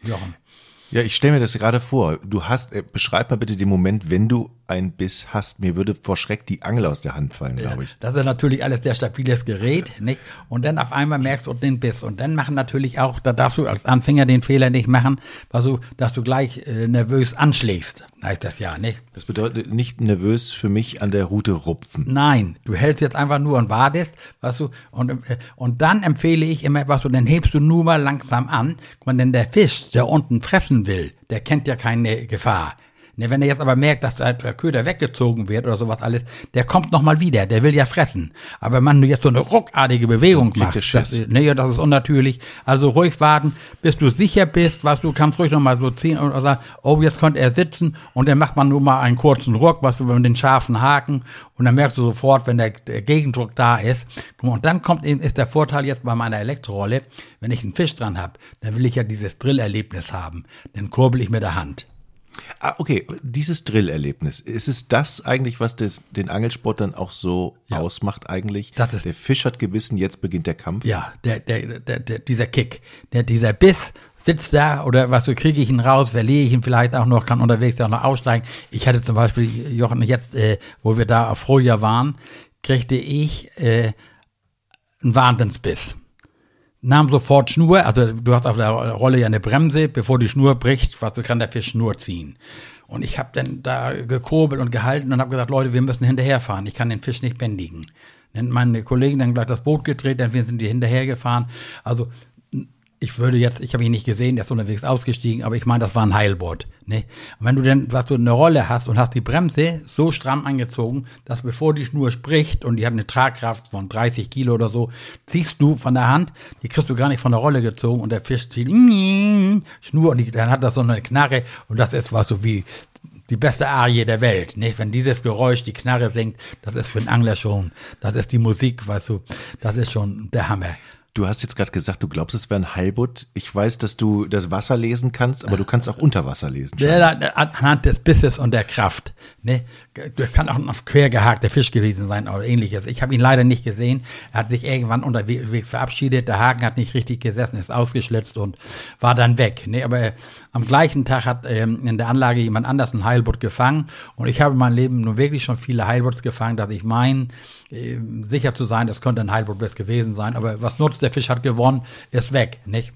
[0.04, 0.36] Jochen,
[0.92, 2.18] ja, ich stelle mir das gerade vor.
[2.26, 5.60] Du hast, äh, beschreib mal bitte den Moment, wenn du ein Biss hast.
[5.60, 7.98] Mir würde vor Schreck die Angel aus der Hand fallen, glaube ich.
[8.00, 10.20] das ist natürlich alles sehr stabiles Gerät, nicht?
[10.48, 12.04] Und dann auf einmal merkst du den Biss.
[12.04, 15.20] Und dann machen natürlich auch, da darfst du als Anfänger den Fehler nicht machen,
[15.52, 19.02] also, dass du gleich äh, nervös anschlägst, heißt das ja, nicht?
[19.14, 22.06] Das bedeutet nicht nervös für mich an der Route rupfen.
[22.08, 26.46] Nein, du hältst jetzt einfach nur und wartest, was du, und, äh, und dann empfehle
[26.46, 29.90] ich immer, was du, dann hebst du nur mal langsam an, wenn denn der Fisch,
[29.92, 32.76] der unten fressen will, der kennt ja keine Gefahr.
[33.20, 36.22] Ne, wenn er jetzt aber merkt, dass der Köder weggezogen wird oder sowas alles,
[36.54, 38.32] der kommt nochmal wieder, der will ja fressen.
[38.62, 42.40] Aber wenn du jetzt so eine ruckartige Bewegung machst, das, ne, ja, das ist unnatürlich.
[42.64, 46.42] Also ruhig warten, bis du sicher bist, was du kannst ruhig nochmal so ziehen oder
[46.42, 49.80] sagen, oh, jetzt konnte er sitzen und dann macht man nur mal einen kurzen Ruck,
[49.82, 51.26] was du mit den scharfen Haken
[51.58, 54.08] und dann merkst du sofort, wenn der, der Gegendruck da ist.
[54.42, 57.02] Und dann kommt ist der Vorteil jetzt bei meiner Elektrorolle,
[57.42, 60.46] wenn ich einen Fisch dran habe, dann will ich ja dieses Drillerlebnis haben.
[60.72, 61.86] Dann kurbel ich mit der Hand.
[62.60, 67.58] Ah, okay, dieses Drillerlebnis, ist es das eigentlich, was das, den Angelsport dann auch so
[67.70, 67.80] ja.
[67.80, 68.72] ausmacht eigentlich?
[68.76, 70.86] Das ist, der Fisch hat gebissen, jetzt beginnt der Kampf.
[70.86, 72.82] Ja, der, der, der, der dieser Kick,
[73.14, 76.64] der, dieser Biss sitzt da oder was so kriege ich ihn raus, verliere ich ihn
[76.64, 78.46] vielleicht auch noch, kann unterwegs auch noch aussteigen.
[78.72, 82.16] Ich hatte zum Beispiel, Jochen, jetzt, äh, wo wir da auf Frühjahr waren,
[82.62, 83.94] kriegte ich äh,
[85.02, 85.96] einen Wahnsinnsbiss
[86.82, 90.56] nahm sofort Schnur, also du hast auf der Rolle ja eine Bremse, bevor die Schnur
[90.56, 92.38] bricht, was kann der Fisch Schnur ziehen.
[92.88, 96.66] Und ich habe dann da gekurbelt und gehalten und habe gesagt, Leute, wir müssen hinterherfahren,
[96.66, 97.86] ich kann den Fisch nicht bändigen.
[98.34, 101.48] Dann meine Kollegen dann gleich das Boot gedreht, dann sind die hinterhergefahren.
[101.84, 102.08] Also
[103.02, 105.80] ich würde jetzt, ich habe ihn nicht gesehen, der ist unterwegs ausgestiegen, aber ich meine,
[105.80, 106.68] das war ein Heilboard.
[106.86, 107.06] Ne?
[107.40, 110.46] Und wenn du dann, was du eine Rolle hast und hast die Bremse so stramm
[110.46, 114.70] angezogen, dass bevor die Schnur spricht und die hat eine Tragkraft von 30 Kilo oder
[114.70, 114.90] so,
[115.28, 118.12] ziehst du von der Hand, die kriegst du gar nicht von der Rolle gezogen und
[118.12, 122.28] der Fisch zieht Schnur und dann hat das so eine Knarre und das ist was
[122.28, 122.66] so wie
[123.30, 124.58] die beste Arie der Welt.
[124.58, 124.74] Ne?
[124.76, 128.40] Wenn dieses Geräusch die Knarre singt, das ist für einen Angler schon, das ist die
[128.40, 129.22] Musik, weißt du,
[129.62, 130.76] das ist schon der Hammer.
[131.16, 133.28] Du hast jetzt gerade gesagt, du glaubst, es wäre ein Heilbutt.
[133.34, 136.78] Ich weiß, dass du das Wasser lesen kannst, aber du kannst auch unter Wasser lesen.
[136.78, 139.14] Ja, anhand des Bisses und der Kraft.
[139.42, 139.64] Ne?
[140.16, 142.86] Das kann auch ein quer gehakter Fisch gewesen sein oder ähnliches.
[142.86, 144.04] Ich habe ihn leider nicht gesehen.
[144.32, 146.28] Er hat sich irgendwann unterwegs verabschiedet.
[146.28, 148.58] Der Haken hat nicht richtig gesessen, ist ausgeschlitzt und
[149.00, 149.66] war dann weg.
[149.66, 149.84] Ne?
[149.84, 150.12] Aber äh,
[150.52, 153.88] am gleichen Tag hat ähm, in der Anlage jemand anders ein Heilbutt gefangen.
[154.16, 157.24] Und ich habe in meinem Leben nun wirklich schon viele Heilbutts gefangen, dass ich mein,
[157.24, 157.34] äh,
[157.70, 160.36] sicher zu sein, das könnte ein Heilbutt gewesen sein.
[160.36, 162.94] Aber was nutzt der Fisch hat gewonnen, ist weg, nicht?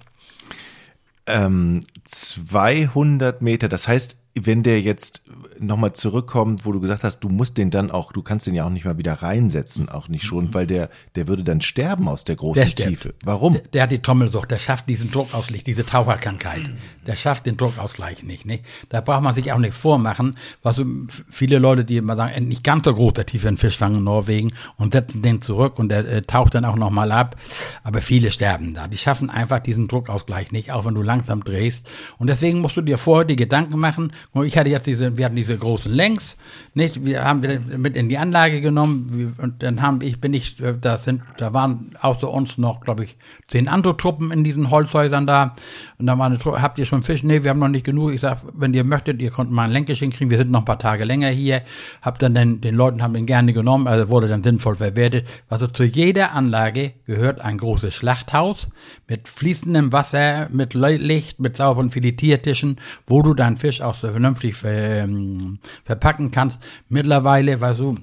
[1.25, 5.21] Ähm, 200 Meter, das heißt, wenn der jetzt
[5.59, 8.65] nochmal zurückkommt, wo du gesagt hast, du musst den dann auch, du kannst den ja
[8.65, 10.53] auch nicht mal wieder reinsetzen, auch nicht schon, mhm.
[10.53, 13.13] weil der, der würde dann sterben aus der großen der Tiefe.
[13.23, 13.53] Warum?
[13.53, 16.61] Der, der, hat die Trommelsucht, der schafft diesen Druckausgleich, diese Taucherkrankheit.
[17.05, 18.65] Der schafft den Druckausgleich nicht, nicht?
[18.89, 20.81] Da braucht man sich auch nichts vormachen, was
[21.29, 24.03] viele Leute, die immer sagen, nicht ganz so groß der Tiefe in Fisch fangen in
[24.03, 27.35] Norwegen und setzen den zurück und der äh, taucht dann auch nochmal ab.
[27.83, 28.87] Aber viele sterben da.
[28.87, 31.85] Die schaffen einfach diesen Druckausgleich nicht, auch wenn du langsam drehst.
[32.17, 34.11] Und deswegen musst du dir vorher die Gedanken machen,
[34.43, 36.37] ich hatte jetzt diese, wir hatten diese großen Längs,
[36.73, 37.05] nicht?
[37.05, 40.97] Wir haben wir mit in die Anlage genommen und dann haben ich, bin ich, da
[40.97, 45.55] sind, da waren außer uns noch, glaube ich, zehn andere Truppen in diesen Holzhäusern da.
[46.03, 47.23] Und da war eine Truppe, habt ihr schon Fisch?
[47.23, 48.11] Nee, wir haben noch nicht genug.
[48.11, 50.29] Ich sag, wenn ihr möchtet, ihr könnt mal ein Länkerchen kriegen.
[50.29, 51.61] Wir sind noch ein paar Tage länger hier.
[52.01, 55.25] Hab dann den, den Leuten haben ihn gerne genommen, also wurde dann sinnvoll verwertet.
[55.47, 58.67] Also zu jeder Anlage gehört ein großes Schlachthaus
[59.07, 64.55] mit fließendem Wasser, mit Licht, mit sauberen Filetiertischen, wo du deinen Fisch auch so vernünftig
[64.55, 66.61] ver, ähm, verpacken kannst.
[66.89, 67.95] Mittlerweile, weißt du,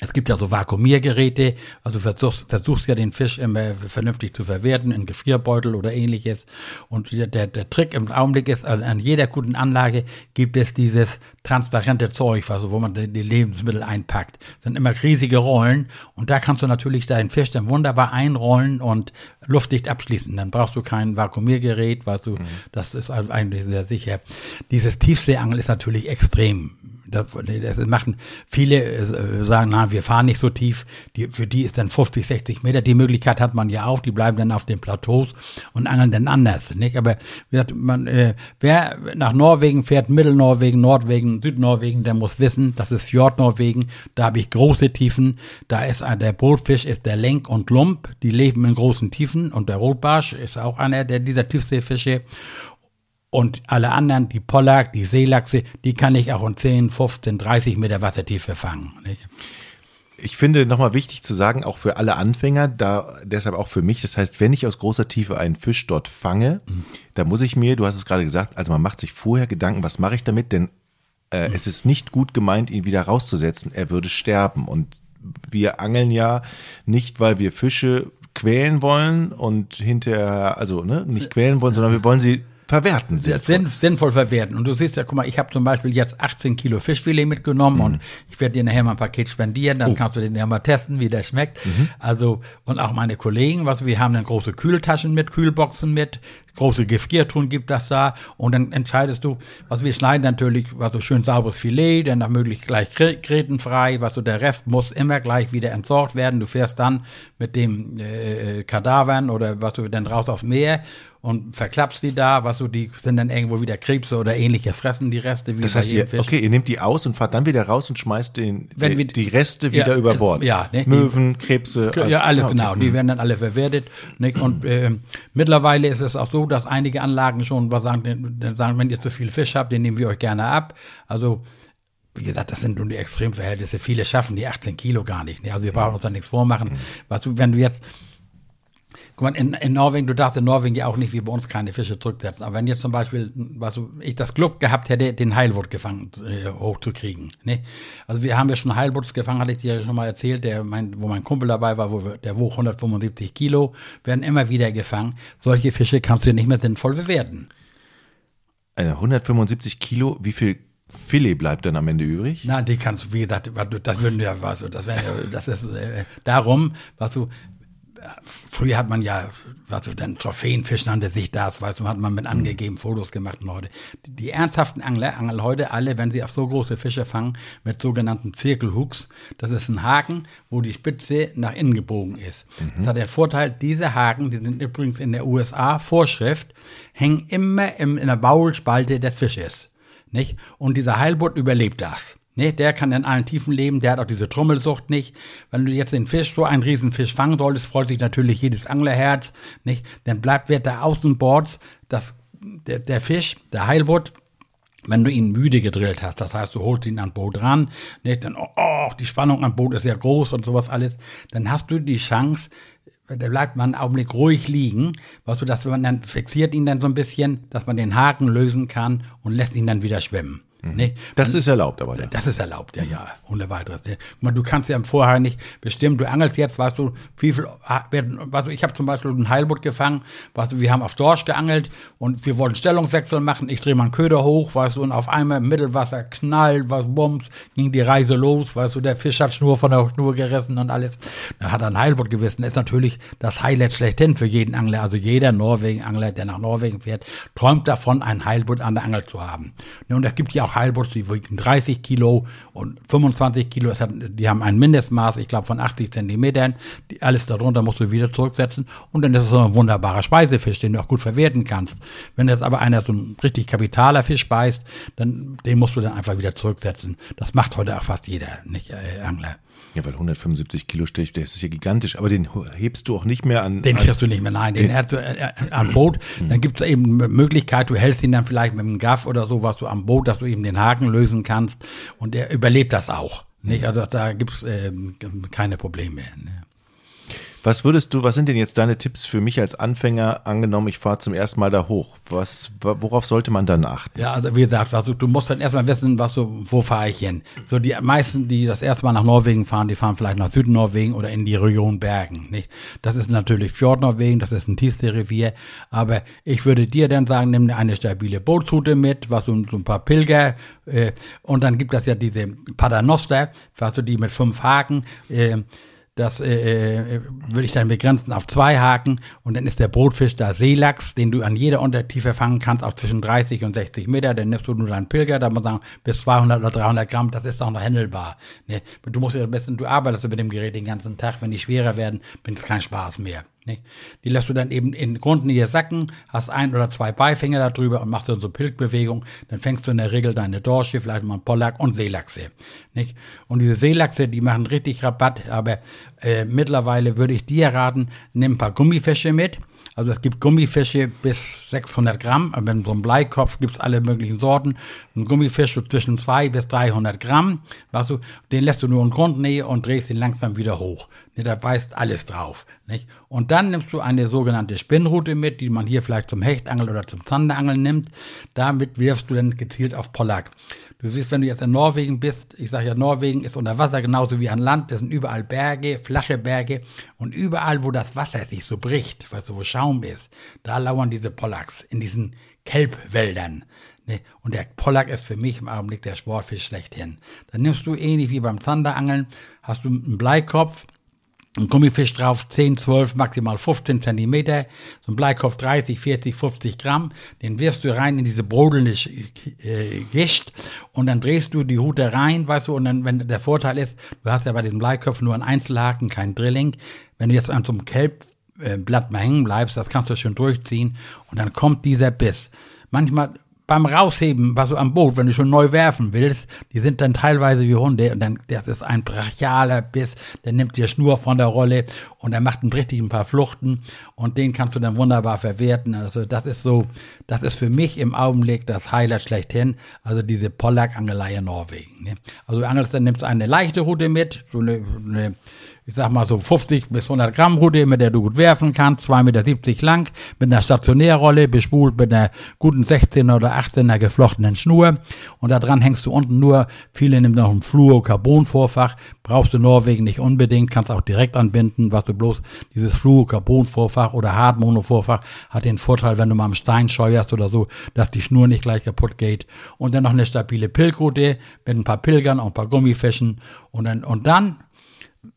[0.00, 4.92] es gibt ja so Vakuumiergeräte, also versuchst, versuchst ja den Fisch immer vernünftig zu verwerten
[4.92, 6.46] in Gefrierbeutel oder ähnliches.
[6.88, 11.20] Und der, der, Trick im Augenblick ist, also an jeder guten Anlage gibt es dieses
[11.42, 14.38] transparente Zeug, also wo man die, die Lebensmittel einpackt.
[14.38, 18.80] Das sind immer riesige Rollen und da kannst du natürlich deinen Fisch dann wunderbar einrollen
[18.80, 19.12] und
[19.46, 20.34] luftdicht abschließen.
[20.36, 22.46] Dann brauchst du kein Vakuumiergerät, weißt du, mhm.
[22.72, 24.20] das ist also eigentlich sehr sicher.
[24.70, 26.72] Dieses Tiefseeangel ist natürlich extrem
[27.10, 30.86] das, machen viele äh, sagen, na, wir fahren nicht so tief.
[31.16, 32.82] Die, für die ist dann 50, 60 Meter.
[32.82, 34.00] Die Möglichkeit hat man ja auch.
[34.00, 35.28] Die bleiben dann auf den Plateaus
[35.72, 36.74] und angeln dann anders.
[36.74, 36.96] Nicht?
[36.96, 37.16] Aber
[37.50, 42.92] wie gesagt, man, äh, wer nach Norwegen fährt, Mittelnorwegen, Nordwegen, Südnorwegen, der muss wissen, das
[42.92, 43.86] ist Fjordnorwegen.
[44.14, 45.38] Da habe ich große Tiefen.
[45.68, 48.08] Da ist äh, der Brotfisch ist der Lenk und Lump.
[48.22, 52.22] Die leben in großen Tiefen und der Rotbarsch ist auch einer der dieser Tiefseefische.
[53.30, 57.76] Und alle anderen, die Pollack, die Seelachse, die kann ich auch in 10, 15, 30
[57.76, 58.92] Meter Wassertiefe fangen.
[59.04, 59.28] Nicht?
[60.16, 64.02] Ich finde nochmal wichtig zu sagen, auch für alle Anfänger, da deshalb auch für mich,
[64.02, 66.84] das heißt, wenn ich aus großer Tiefe einen Fisch dort fange, mhm.
[67.14, 69.84] da muss ich mir, du hast es gerade gesagt, also man macht sich vorher Gedanken,
[69.84, 70.68] was mache ich damit, denn
[71.30, 71.54] äh, mhm.
[71.54, 75.02] es ist nicht gut gemeint, ihn wieder rauszusetzen, er würde sterben und
[75.50, 76.42] wir angeln ja
[76.84, 82.04] nicht, weil wir Fische quälen wollen und hinterher, also ne, nicht quälen wollen, sondern wir
[82.04, 83.18] wollen sie verwerten.
[83.18, 83.66] Sinnvoll.
[83.66, 84.56] sinnvoll verwerten.
[84.56, 87.78] Und du siehst ja, guck mal, ich habe zum Beispiel jetzt 18 Kilo Fischfilet mitgenommen
[87.78, 87.84] mhm.
[87.84, 87.98] und
[88.30, 89.94] ich werde dir nachher mal ein Paket spendieren, dann oh.
[89.94, 91.64] kannst du den ja mal testen, wie der schmeckt.
[91.66, 91.88] Mhm.
[91.98, 96.20] Also, und auch meine Kollegen, was wir haben dann große Kühltaschen mit, Kühlboxen mit,
[96.60, 99.38] große Gefriertruhen gibt das da und dann entscheidest du,
[99.70, 104.12] was wir schneiden natürlich, was so schön sauberes Filet, dann nach möglich gleich kretenfrei, was
[104.12, 106.38] so der Rest muss immer gleich wieder entsorgt werden.
[106.38, 107.06] Du fährst dann
[107.38, 110.82] mit dem äh, Kadavern oder was du dann raus aufs Meer
[111.22, 115.10] und verklappst die da, was so, die sind dann irgendwo wieder Krebse oder ähnliches, fressen
[115.10, 115.64] die Reste wieder.
[115.64, 118.38] Das heißt, ihr, okay, ihr nehmt die aus und fahrt dann wieder raus und schmeißt
[118.38, 120.42] den, Wenn die, die Reste wieder ja, über Bord.
[120.42, 121.92] Ja, ne, Möwen, Krebse.
[122.08, 122.56] Ja, alles ah, okay.
[122.56, 122.74] genau.
[122.74, 122.92] Die mhm.
[122.94, 123.90] werden dann alle verwertet.
[124.18, 124.40] Nicht?
[124.40, 124.92] Und äh,
[125.34, 129.10] mittlerweile ist es auch so, dass einige Anlagen schon was sagen, sagen, wenn ihr zu
[129.10, 130.74] viel Fisch habt, den nehmen wir euch gerne ab.
[131.06, 131.42] Also
[132.14, 133.78] wie gesagt, das sind nun die Extremverhältnisse.
[133.78, 135.44] Viele schaffen die 18 Kilo gar nicht.
[135.44, 135.52] Ne?
[135.52, 136.70] Also wir brauchen uns da nichts vormachen.
[136.70, 136.78] Mhm.
[137.08, 137.82] Was wenn du jetzt
[139.20, 141.46] Guck mal, in, in Norwegen, du darfst in Norwegen ja auch nicht wie bei uns
[141.46, 142.42] keine Fische zurücksetzen.
[142.42, 146.10] Aber wenn jetzt zum Beispiel, was so, ich das Glück gehabt hätte, den Heilbutt gefangen
[146.26, 147.30] äh, hochzukriegen.
[147.44, 147.60] Ne?
[148.06, 150.64] Also wir haben ja schon Heilbutts gefangen, hatte ich dir ja schon mal erzählt, der
[150.64, 154.72] mein, wo mein Kumpel dabei war, wo wir, der wog 175 Kilo, werden immer wieder
[154.72, 155.16] gefangen.
[155.42, 157.50] Solche Fische kannst du nicht mehr sinnvoll bewerten.
[158.76, 162.44] 175 Kilo, wie viel Filet bleibt dann am Ende übrig?
[162.46, 163.50] Na, die kannst du, wie gesagt,
[163.82, 167.28] das würden ja, was, das wäre, das ist äh, darum, was du,
[168.50, 169.30] früher hat man ja,
[169.66, 172.30] was so dann Trophäenfisch nannte sich das, weißt du, hat man mit mhm.
[172.30, 173.70] angegeben, Fotos gemacht und heute.
[174.06, 177.80] Die, die ernsthaften Angler angeln heute alle, wenn sie auf so große Fische fangen, mit
[177.80, 179.08] sogenannten Zirkelhooks.
[179.38, 182.46] Das ist ein Haken, wo die Spitze nach innen gebogen ist.
[182.60, 182.72] Mhm.
[182.78, 186.54] Das hat den Vorteil, diese Haken, die sind übrigens in der USA Vorschrift,
[186.92, 189.70] hängen immer im, in der Baulspalte des Fisches.
[190.10, 190.36] Nicht?
[190.58, 192.19] Und dieser Heilbutt überlebt das.
[192.40, 195.14] Ne, der kann in allen Tiefen leben, der hat auch diese Trommelsucht nicht.
[195.50, 199.34] Wenn du jetzt den Fisch, so einen Riesenfisch fangen solltest, freut sich natürlich jedes Anglerherz,
[199.64, 199.84] nicht?
[200.04, 204.14] Dann bleibt wird der Außenbords, das, der, der Fisch, der Heilbutt,
[204.86, 207.68] wenn du ihn müde gedrillt hast, das heißt, du holst ihn an Boot ran,
[208.04, 208.24] nicht?
[208.24, 210.96] dann, oh, oh, die Spannung am Boot ist ja groß und sowas alles,
[211.32, 212.48] dann hast du die Chance,
[213.06, 214.92] da bleibt man einen Augenblick ruhig liegen,
[215.26, 218.28] was du, dass man dann fixiert ihn dann so ein bisschen, dass man den Haken
[218.28, 220.42] lösen kann und lässt ihn dann wieder schwimmen.
[220.62, 220.72] Mhm.
[220.76, 221.96] Nee, das ist erlaubt, aber.
[221.98, 222.06] Ja.
[222.06, 223.82] Das ist erlaubt, ja, ja, ohne weiteres.
[224.20, 228.46] Du kannst ja im Vorhinein nicht bestimmen, du angelst jetzt, weißt du, wie viel, weißt
[228.46, 230.02] du, ich habe zum Beispiel einen Heilbutt gefangen,
[230.34, 233.90] weißt du, wir haben auf Dorsch geangelt und wir wollten Stellungswechsel machen, ich drehe meinen
[233.90, 238.16] Köder hoch, weißt du, und auf einmal im Mittelwasser knall, was bums, ging die Reise
[238.16, 240.98] los, weißt du, der Fisch hat Schnur von der Schnur gerissen und alles.
[241.38, 244.96] Da hat er ein Heilbutt gewissen, ist natürlich das Highlight schlechthin für jeden Angler, also
[244.96, 249.52] jeder Norwegen-Angler, der nach Norwegen fährt, träumt davon, ein Heilbutt an der Angel zu haben.
[249.88, 253.72] Und es gibt ja auch auch Heilbutt, die wiegen 30 Kilo und 25 Kilo.
[253.78, 256.54] Hat, die haben ein Mindestmaß, ich glaube, von 80 Zentimetern.
[256.90, 258.66] Die, alles darunter musst du wieder zurücksetzen.
[258.92, 261.78] Und dann ist es so ein wunderbarer Speisefisch, den du auch gut verwerten kannst.
[262.16, 264.64] Wenn jetzt aber einer so ein richtig kapitaler Fisch beißt,
[264.96, 266.96] dann den musst du dann einfach wieder zurücksetzen.
[267.16, 269.36] Das macht heute auch fast jeder, nicht äh, Angler.
[269.74, 273.24] Ja, weil 175 Kilo Stich, der ist ja gigantisch, aber den hebst du auch nicht
[273.24, 273.62] mehr an.
[273.62, 275.98] Den kriegst du nicht mehr, nein, den, den hältst du äh, äh am Boot.
[276.28, 279.42] Dann gibt es eben Möglichkeit, du hältst ihn dann vielleicht mit einem Gaff oder so,
[279.42, 281.64] was du am Boot, dass du eben den Haken lösen kannst
[281.98, 283.24] und der überlebt das auch.
[283.42, 283.64] Nicht?
[283.64, 284.72] Also da gibt's äh,
[285.30, 286.02] keine Probleme.
[286.16, 286.42] Ne?
[287.42, 290.26] Was würdest du, was sind denn jetzt deine Tipps für mich als Anfänger?
[290.26, 291.96] Angenommen, ich fahre zum ersten Mal da hoch.
[292.10, 293.98] Was, worauf sollte man dann achten?
[293.98, 296.98] Ja, also wie gesagt, also du musst dann erstmal wissen, was so, wo fahre ich
[296.98, 297.22] hin?
[297.46, 300.94] So die meisten, die das erste Mal nach Norwegen fahren, die fahren vielleicht nach Südnorwegen
[300.94, 302.50] oder in die Region Bergen, nicht?
[302.82, 305.32] Das ist natürlich Fjordnorwegen, das ist ein Tiefseerevier.
[305.70, 309.64] Aber ich würde dir dann sagen, nimm eine stabile Bootsroute mit, was so, so ein
[309.64, 310.34] paar Pilger,
[310.66, 315.38] äh, und dann gibt es ja diese Paternoster, weißt du, die mit fünf Haken, äh,
[315.96, 320.16] das äh, äh, würde ich dann begrenzen auf zwei Haken und dann ist der Brotfisch
[320.16, 324.14] da Seelachs, den du an jeder Untertiefe fangen kannst, auch zwischen 30 und 60 Meter.
[324.14, 327.10] Dann nimmst du nur deinen Pilger, da muss man sagen, bis 200 oder 300 Gramm,
[327.10, 328.16] das ist auch noch handelbar.
[328.46, 328.62] Ne?
[328.86, 331.38] Du musst ja am besten, du arbeitest mit dem Gerät den ganzen Tag, wenn die
[331.38, 333.24] schwerer werden, bin es kein Spaß mehr.
[334.04, 337.88] Die lässt du dann eben in Grundnähe sacken, hast ein oder zwei Beifänger darüber und
[337.88, 339.04] machst dann so Pilgbewegung.
[339.28, 342.30] Dann fängst du in der Regel deine Dorsche, vielleicht mal einen Pollack und Seelachse.
[342.74, 342.94] Nicht?
[343.28, 345.58] Und diese Seelachse, die machen richtig Rabatt, aber
[346.02, 349.38] äh, mittlerweile würde ich dir raten, nimm ein paar Gummifische mit.
[349.76, 354.18] Also es gibt Gummifische bis 600 Gramm, in so einem Bleikopf gibt es alle möglichen
[354.18, 354.56] Sorten.
[354.96, 358.00] Ein Gummifisch so zwischen 200 bis 300 Gramm, weißt du,
[358.32, 360.88] den lässt du nur in Grundnähe und drehst ihn langsam wieder hoch.
[361.16, 362.46] Ne, da weist alles drauf.
[362.66, 362.86] Nicht?
[363.08, 366.86] Und dann nimmst du eine sogenannte Spinnrute mit, die man hier vielleicht zum Hechtangeln oder
[366.86, 367.90] zum Zanderangeln nimmt.
[368.34, 370.30] Damit wirfst du dann gezielt auf Pollack.
[370.80, 373.82] Du siehst, wenn du jetzt in Norwegen bist, ich sage ja, Norwegen ist unter Wasser
[373.82, 376.62] genauso wie an Land, das sind überall Berge, flache Berge
[376.96, 380.08] und überall, wo das Wasser sich so bricht, weißt du, wo Schaum ist,
[380.42, 382.16] da lauern diese Pollacks in diesen
[382.46, 383.44] Kelbwäldern.
[383.86, 384.00] Ne?
[384.22, 386.98] Und der Pollack ist für mich im Augenblick der Sportfisch schlechthin.
[387.30, 389.06] Dann nimmst du ähnlich wie beim Zanderangeln,
[389.42, 390.66] hast du einen Bleikopf,
[391.36, 394.46] ein Gummifisch drauf, 10, 12, maximal 15 Zentimeter,
[394.84, 396.90] so ein Bleikopf 30, 40, 50 Gramm,
[397.22, 400.32] den wirfst du rein in diese brodelnde äh, Gischt
[400.72, 403.78] und dann drehst du die Hute rein, weißt du, und dann, wenn der Vorteil ist,
[404.02, 406.56] du hast ja bei diesem Bleikopf nur einen Einzelhaken, kein Drilling,
[406.98, 410.76] wenn du jetzt an so einem Kelbblatt mal hängen bleibst, das kannst du schön durchziehen.
[411.10, 412.30] Und dann kommt dieser Biss.
[412.70, 413.14] Manchmal
[413.50, 416.94] beim Rausheben, was du am Boot, wenn du schon neu werfen willst, die sind dann
[416.94, 421.18] teilweise wie Hunde und dann, das ist ein brachialer Biss, der nimmt dir Schnur von
[421.18, 421.64] der Rolle
[421.98, 423.62] und er macht richtig ein paar Fluchten
[423.96, 425.74] und den kannst du dann wunderbar verwerten.
[425.74, 426.62] Also das ist so,
[427.08, 431.82] das ist für mich im Augenblick das Highlight schlechthin, also diese Pollack-Angelei in Norwegen.
[431.82, 431.94] Ne?
[432.28, 435.16] Also du angelst, dann nimmst du eine leichte Route mit, so eine, eine
[435.70, 438.90] ich sag mal so 50 bis 100 Gramm Rute, mit der du gut werfen kannst,
[438.90, 444.78] 2,70 Meter lang, mit einer Stationärrolle, bespult mit einer guten 16 oder 18er geflochtenen Schnur.
[445.20, 449.84] Und da dran hängst du unten nur, viele nehmen noch ein Fluorocarbon-Vorfach, brauchst du Norwegen
[449.84, 452.20] nicht unbedingt, kannst auch direkt anbinden, was du bloß,
[452.52, 457.46] dieses Fluorocarbon-Vorfach oder Hartmono-Vorfach hat den Vorteil, wenn du mal am Stein scheuerst oder so,
[457.74, 459.24] dass die Schnur nicht gleich kaputt geht.
[459.56, 463.20] Und dann noch eine stabile Pilgrute mit ein paar Pilgern und ein paar Gummifischen
[463.52, 464.38] und dann, und dann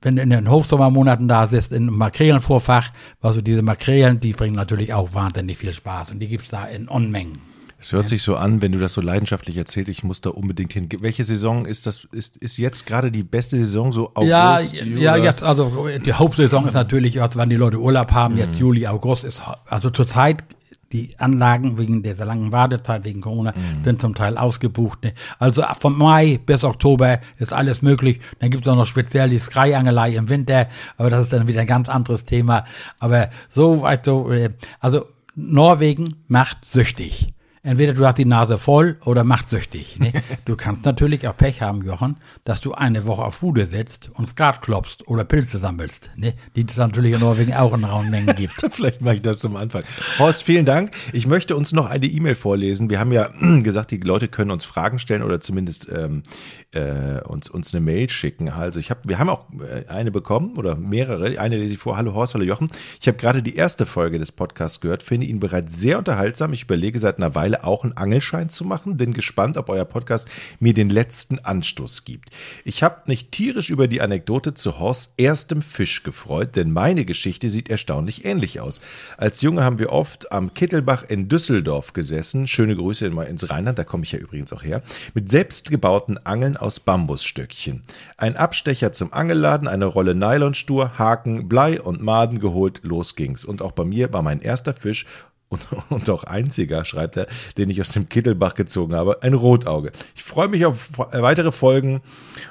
[0.02, 2.91] wenn du in den Hochsommermonaten da sitzt, in Makrelenvorfach,
[3.22, 6.88] also diese Makrelen, die bringen natürlich auch wahnsinnig viel Spaß und die gibt's da in
[6.88, 7.39] Unmengen.
[7.84, 8.10] Es hört ja.
[8.12, 10.88] sich so an, wenn du das so leidenschaftlich erzählst, ich muss da unbedingt hin.
[11.02, 12.08] Welche Saison ist das?
[12.13, 14.30] Ist, ist jetzt gerade die beste Saison, so August?
[14.30, 18.39] Ja, ja, jetzt, also die Hauptsaison ist natürlich, wann die Leute Urlaub haben, mhm.
[18.39, 20.46] jetzt Juli, August ist, also zurzeit
[20.94, 23.84] die Anlagen wegen dieser langen Wartezeit, wegen Corona, mhm.
[23.84, 25.04] sind zum Teil ausgebucht.
[25.04, 25.14] Ne?
[25.40, 28.20] Also von Mai bis Oktober ist alles möglich.
[28.40, 31.62] Dann gibt es auch noch speziell die Sky-Angelei im Winter, aber das ist dann wieder
[31.62, 32.64] ein ganz anderes Thema.
[33.00, 38.97] Aber so, weißt du, äh, also Norwegen macht süchtig entweder du hast die Nase voll
[39.06, 39.99] oder macht süchtig.
[39.99, 40.12] Ne?
[40.45, 44.28] Du kannst natürlich auch Pech haben, Jochen, dass du eine Woche auf Bude sitzt und
[44.28, 46.34] Skat klopfst oder Pilze sammelst, ne?
[46.56, 48.54] die es natürlich in Norwegen auch in rauen Mengen gibt.
[48.71, 49.84] Vielleicht mache ich das zum Anfang.
[50.19, 50.91] Horst, vielen Dank.
[51.13, 52.89] Ich möchte uns noch eine E-Mail vorlesen.
[52.89, 53.30] Wir haben ja
[53.63, 56.23] gesagt, die Leute können uns Fragen stellen oder zumindest ähm,
[56.71, 58.49] äh, uns, uns eine Mail schicken.
[58.49, 61.39] Also ich habe, wir haben auch äh, eine bekommen oder mehrere.
[61.39, 61.95] Eine lese ich vor.
[61.95, 62.67] Hallo Horst, hallo Jochen.
[62.99, 66.52] Ich habe gerade die erste Folge des Podcasts gehört, finde ihn bereits sehr unterhaltsam.
[66.52, 68.98] Ich überlege seit einer Weile mittlerweile auch einen Angelschein zu machen.
[68.98, 70.28] Bin gespannt, ob euer Podcast
[70.60, 72.30] mir den letzten Anstoß gibt.
[72.66, 77.50] Ich habe mich tierisch über die Anekdote zu Horst erstem Fisch gefreut, denn meine Geschichte
[77.50, 78.82] sieht erstaunlich ähnlich aus.
[79.18, 82.48] Als Junge haben wir oft am Kittelbach in Düsseldorf gesessen.
[82.48, 84.82] Schöne Grüße ins Rheinland, da komme ich ja übrigens auch her.
[85.13, 87.84] Mit selbstgebauten Angeln aus Bambusstöckchen.
[88.18, 93.46] Ein Abstecher zum Angelladen, eine Rolle Nylonstur, Haken, Blei und Maden geholt, los ging's.
[93.46, 95.06] Und auch bei mir war mein erster Fisch
[95.54, 99.92] und, und auch einziger, schreibt er, den ich aus dem Kittelbach gezogen habe, ein Rotauge.
[100.16, 102.02] Ich freue mich auf weitere Folgen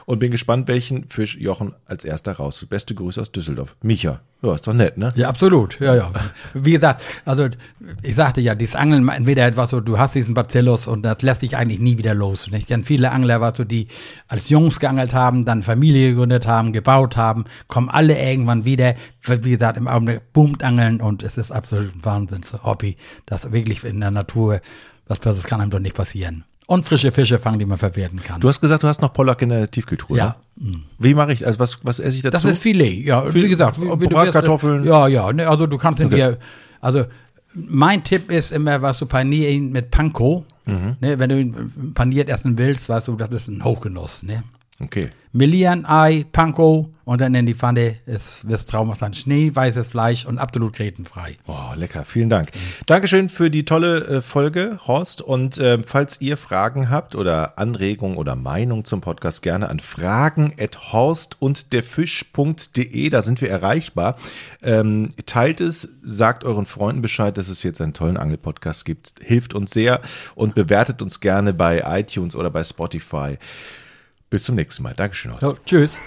[0.07, 2.65] und bin gespannt, welchen Fisch Jochen als erster raus.
[2.69, 3.77] Beste Grüße aus Düsseldorf.
[3.83, 4.21] Micha.
[4.43, 5.13] Ja, ist doch nett, ne?
[5.15, 5.79] Ja, absolut.
[5.79, 6.11] Ja, ja.
[6.53, 7.47] Wie gesagt, also
[8.03, 11.43] ich sagte ja, dieses Angeln, entweder etwas so, du hast diesen Bacillus und das lässt
[11.43, 12.51] dich eigentlich nie wieder los.
[12.51, 12.69] Nicht?
[12.69, 13.87] Denn viele Angler, was so, die
[14.27, 18.95] als Jungs geangelt haben, dann Familie gegründet haben, gebaut haben, kommen alle irgendwann wieder.
[19.21, 22.92] Wie gesagt, im Augenblick boomt Angeln und es ist absolut ein Wahnsinns-Hobby,
[23.27, 24.61] das wirklich in der Natur,
[25.09, 26.45] was das kann einem doch nicht passieren.
[26.67, 28.41] Und frische Fische fangen, die man verwerten kann.
[28.41, 30.17] Du hast gesagt, du hast noch Pollack in der Tiefkühltruhe.
[30.17, 30.37] Ja.
[30.57, 30.81] Ne?
[30.99, 32.33] Wie mache ich, also was, was esse ich dazu?
[32.33, 33.33] Das ist Filet, ja.
[33.35, 34.85] Wie gesagt, wie, wie Bratkartoffeln.
[34.85, 35.33] Ja, ja.
[35.33, 36.15] Ne, also du kannst okay.
[36.15, 36.39] dir,
[36.81, 37.05] also
[37.55, 40.45] mein Tipp ist immer, was du panieren mit Panko.
[40.65, 40.97] Mhm.
[41.01, 44.23] Ne, wenn du ihn paniert essen willst, weißt du, das ist ein Hochgenuss.
[44.23, 44.45] Ne?
[44.83, 45.11] Okay.
[45.35, 50.39] Millian, Ei, Panko und dann in die Pfanne ist wirst Traum dann schneeweißes Fleisch und
[50.39, 51.37] absolut grätenfrei.
[51.47, 52.05] Oh, lecker.
[52.05, 52.51] Vielen Dank.
[52.87, 55.23] Dankeschön für die tolle äh, Folge, Horst.
[55.23, 60.53] Und äh, falls ihr Fragen habt oder Anregungen oder Meinung zum Podcast, gerne an fragen
[60.61, 63.09] at horst und derfisch.de.
[63.09, 64.17] Da sind wir erreichbar.
[64.63, 69.15] Ähm, teilt es, sagt euren Freunden Bescheid, dass es jetzt einen tollen Angelpodcast gibt.
[69.21, 70.03] Hilft uns sehr
[70.35, 73.39] und bewertet uns gerne bei iTunes oder bei Spotify.
[74.33, 74.95] Bis zum nächsten Mal.
[74.95, 75.43] Dankeschön, Horst.
[75.43, 76.01] So, tschüss.